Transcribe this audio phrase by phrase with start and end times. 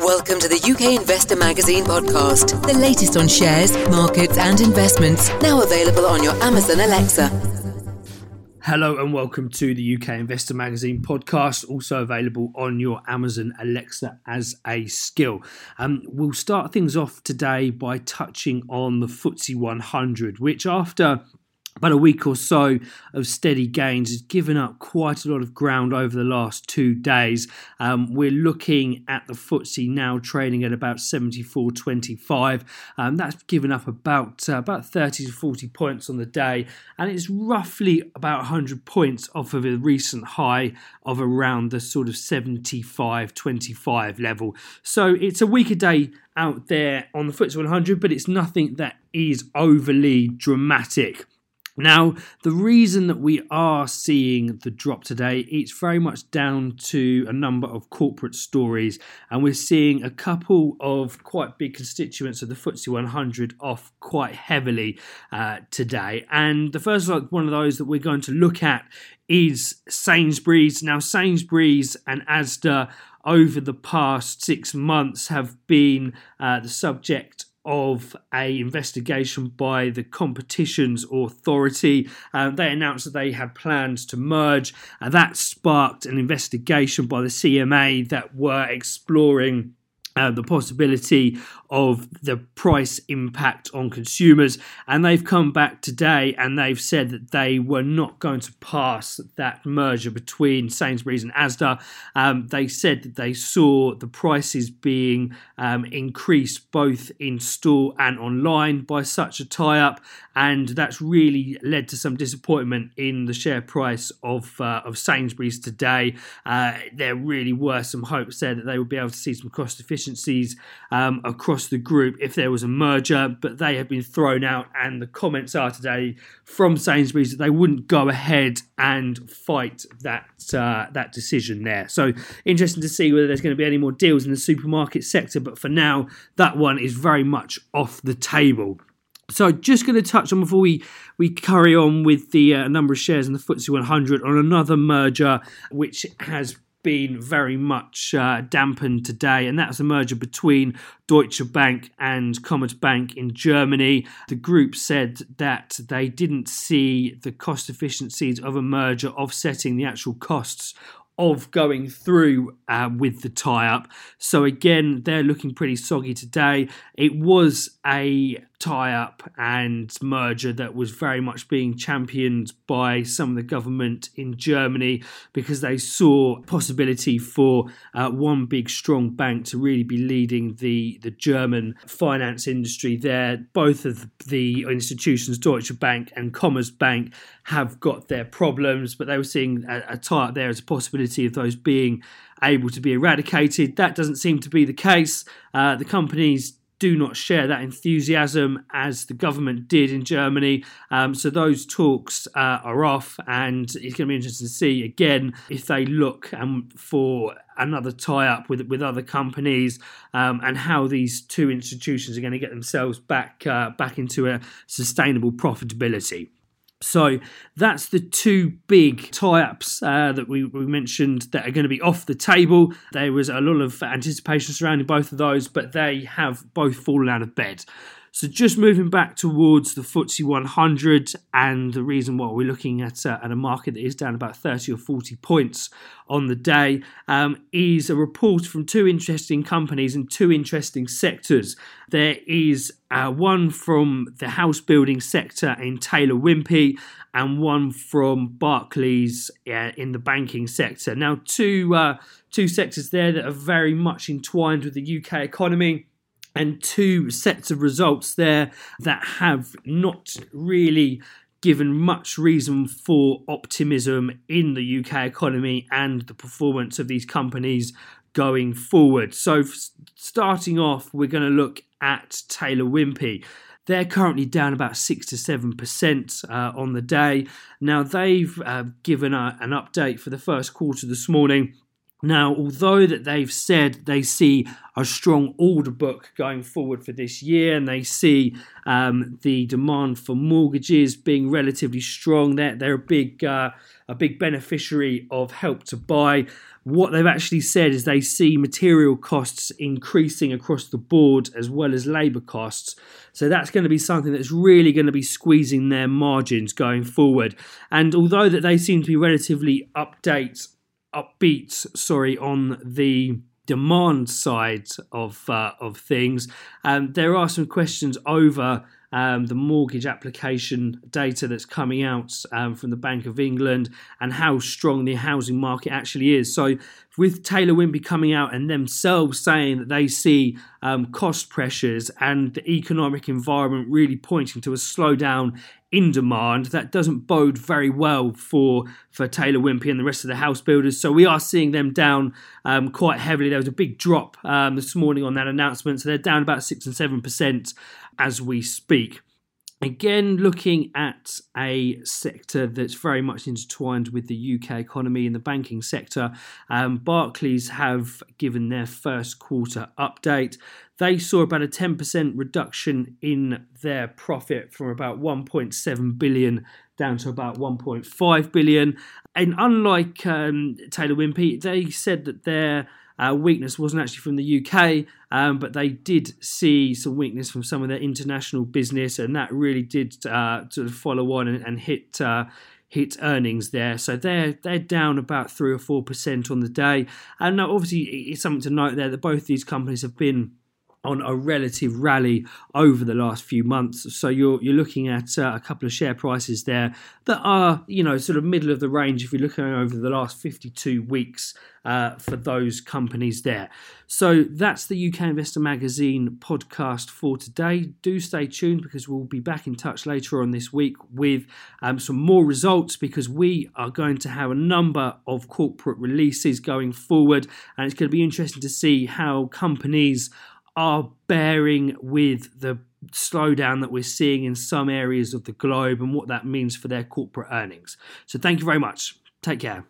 [0.00, 5.60] Welcome to the UK Investor Magazine podcast, the latest on shares, markets, and investments, now
[5.60, 7.28] available on your Amazon Alexa.
[8.62, 14.20] Hello and welcome to the UK Investor Magazine podcast, also available on your Amazon Alexa
[14.24, 15.42] as a skill.
[15.78, 21.24] Um, we'll start things off today by touching on the FTSE 100, which after
[21.78, 22.78] about a week or so
[23.14, 26.94] of steady gains has given up quite a lot of ground over the last two
[26.94, 27.48] days.
[27.80, 32.64] Um, we're looking at the FTSE now trading at about 74.25.
[32.98, 36.66] Um, that's given up about uh, about 30 to 40 points on the day,
[36.98, 40.72] and it's roughly about 100 points off of a recent high
[41.04, 44.54] of around the sort of 75.25 level.
[44.82, 48.96] So it's a weaker day out there on the FTSE 100, but it's nothing that
[49.12, 51.26] is overly dramatic.
[51.78, 57.24] Now, the reason that we are seeing the drop today, it's very much down to
[57.28, 58.98] a number of corporate stories,
[59.30, 64.34] and we're seeing a couple of quite big constituents of the FTSE 100 off quite
[64.34, 64.98] heavily
[65.30, 66.26] uh, today.
[66.32, 68.84] And the first one of those that we're going to look at
[69.28, 70.82] is Sainsbury's.
[70.82, 72.90] Now, Sainsbury's and Asda
[73.24, 80.04] over the past six months have been uh, the subject of a investigation by the
[80.04, 82.08] competitions authority.
[82.32, 87.20] Um, they announced that they had plans to merge, and that sparked an investigation by
[87.20, 89.74] the CMA that were exploring
[90.18, 91.38] uh, the possibility
[91.70, 94.58] of the price impact on consumers.
[94.86, 99.20] And they've come back today and they've said that they were not going to pass
[99.36, 101.80] that merger between Sainsbury's and Asda.
[102.14, 108.18] Um, they said that they saw the prices being um, increased both in store and
[108.18, 110.00] online by such a tie up.
[110.34, 115.58] And that's really led to some disappointment in the share price of, uh, of Sainsbury's
[115.58, 116.14] today.
[116.46, 119.50] Uh, there really were some hopes there that they would be able to see some
[119.50, 120.56] cost efficiencies
[120.90, 124.44] um, across across the group if there was a merger, but they have been thrown
[124.44, 124.66] out.
[124.80, 130.28] And the comments are today from Sainsbury's that they wouldn't go ahead and fight that
[130.54, 131.88] uh, that decision there.
[131.88, 132.12] So
[132.44, 135.40] interesting to see whether there's going to be any more deals in the supermarket sector.
[135.40, 138.78] But for now, that one is very much off the table.
[139.30, 140.82] So just going to touch on before we,
[141.18, 144.74] we carry on with the uh, number of shares in the FTSE 100 on another
[144.74, 146.56] merger which has
[146.88, 150.72] been very much uh, dampened today, and that's a merger between
[151.06, 154.06] Deutsche Bank and Commerzbank in Germany.
[154.28, 159.84] The group said that they didn't see the cost efficiencies of a merger offsetting the
[159.84, 160.72] actual costs
[161.18, 163.88] of going through uh, with the tie up.
[164.16, 166.70] So, again, they're looking pretty soggy today.
[166.94, 173.30] It was a tie up and merger that was very much being championed by some
[173.30, 175.02] of the government in Germany
[175.32, 180.98] because they saw possibility for uh, one big strong bank to really be leading the
[181.02, 183.46] the German finance industry there.
[183.52, 187.12] Both of the institutions Deutsche Bank and Commerzbank
[187.44, 190.64] have got their problems but they were seeing a, a tie up there as a
[190.64, 192.02] possibility of those being
[192.42, 193.76] able to be eradicated.
[193.76, 195.24] That doesn't seem to be the case.
[195.54, 200.64] Uh, the companies do not share that enthusiasm as the government did in Germany.
[200.90, 204.84] Um, so those talks uh, are off, and it's going to be interesting to see
[204.84, 209.80] again if they look um, for another tie-up with with other companies
[210.14, 214.28] um, and how these two institutions are going to get themselves back uh, back into
[214.28, 216.28] a sustainable profitability.
[216.80, 217.18] So
[217.56, 221.68] that's the two big tie ups uh, that we, we, mentioned that are going to
[221.68, 222.72] be off the table.
[222.92, 227.08] There was a lot of anticipation surrounding both of those, but they have both fallen
[227.08, 227.64] out of bed.
[228.12, 233.04] So just moving back towards the FTSE 100, and the reason why we're looking at,
[233.04, 235.70] uh, at a market that is down about 30 or 40 points
[236.08, 241.56] on the day um, is a report from two interesting companies in two interesting sectors.
[241.90, 246.78] There is uh, one from the house building sector in Taylor Wimpey,
[247.14, 250.94] and one from Barclays uh, in the banking sector.
[250.94, 251.96] Now, two uh,
[252.30, 255.87] two sectors there that are very much entwined with the UK economy
[256.38, 261.02] and two sets of results there that have not really
[261.40, 267.72] given much reason for optimism in the UK economy and the performance of these companies
[268.12, 269.14] going forward.
[269.14, 269.42] So,
[269.94, 273.24] starting off, we're going to look at Taylor Wimpey.
[273.66, 277.26] They're currently down about six to seven percent uh, on the day.
[277.60, 281.54] Now they've uh, given a, an update for the first quarter this morning
[282.02, 284.46] Now, although that they've said they see
[284.76, 288.36] a strong order book going forward for this year, and they see
[288.66, 293.50] um, the demand for mortgages being relatively strong, they're, they're a big uh,
[293.88, 296.26] a big beneficiary of help to buy.
[296.62, 301.72] What they've actually said is they see material costs increasing across the board as well
[301.72, 302.76] as labour costs.
[303.12, 306.84] So that's going to be something that's really going to be squeezing their margins going
[306.84, 307.34] forward.
[307.70, 310.48] And although that they seem to be relatively update
[310.98, 316.28] upbeat, sorry, on the demand side of uh, of things.
[316.64, 322.54] Um, there are some questions over um, the mortgage application data that's coming out um,
[322.54, 326.34] from the Bank of England and how strong the housing market actually is.
[326.34, 326.56] So,
[326.96, 332.34] with Taylor Wimpey coming out and themselves saying that they see um, cost pressures and
[332.34, 335.38] the economic environment really pointing to a slowdown
[335.70, 340.08] in demand, that doesn't bode very well for for Taylor Wimpey and the rest of
[340.08, 340.80] the house builders.
[340.80, 343.28] So we are seeing them down um, quite heavily.
[343.28, 346.42] There was a big drop um, this morning on that announcement, so they're down about
[346.42, 347.54] six and seven percent
[347.98, 349.00] as we speak.
[349.60, 355.18] Again, looking at a sector that's very much intertwined with the UK economy in the
[355.18, 356.12] banking sector,
[356.48, 360.38] um, Barclays have given their first quarter update.
[360.78, 366.46] They saw about a 10% reduction in their profit from about 1.7 billion
[366.76, 368.76] down to about 1.5 billion.
[369.16, 374.46] And unlike um, Taylor Wimpey, they said that their uh, weakness wasn't actually from the
[374.46, 379.14] UK, um, but they did see some weakness from some of their international business, and
[379.14, 382.00] that really did uh, sort of follow on and, and hit.
[382.00, 382.24] Uh,
[382.70, 386.84] hit earnings there, so they're they're down about three or four percent on the day.
[387.18, 390.32] And now, obviously, it's something to note there that both these companies have been
[390.84, 393.94] on a relative rally over the last few months.
[393.94, 396.74] So you're you're looking at uh, a couple of share prices there
[397.06, 399.90] that are you know sort of middle of the range if you're looking over the
[399.90, 401.34] last 52 weeks
[401.64, 403.50] uh, for those companies there.
[403.86, 407.72] So that's the UK Investor Magazine podcast for today.
[407.82, 411.26] Do stay tuned because we'll be back in touch later on this week with
[411.60, 416.40] um, some more results because we are going to have a number of corporate releases
[416.40, 417.26] going forward,
[417.56, 420.10] and it's going to be interesting to see how companies
[420.58, 422.58] are bearing with the
[422.90, 426.66] slowdown that we're seeing in some areas of the globe and what that means for
[426.66, 427.76] their corporate earnings.
[428.06, 428.96] So, thank you very much.
[429.22, 429.68] Take care.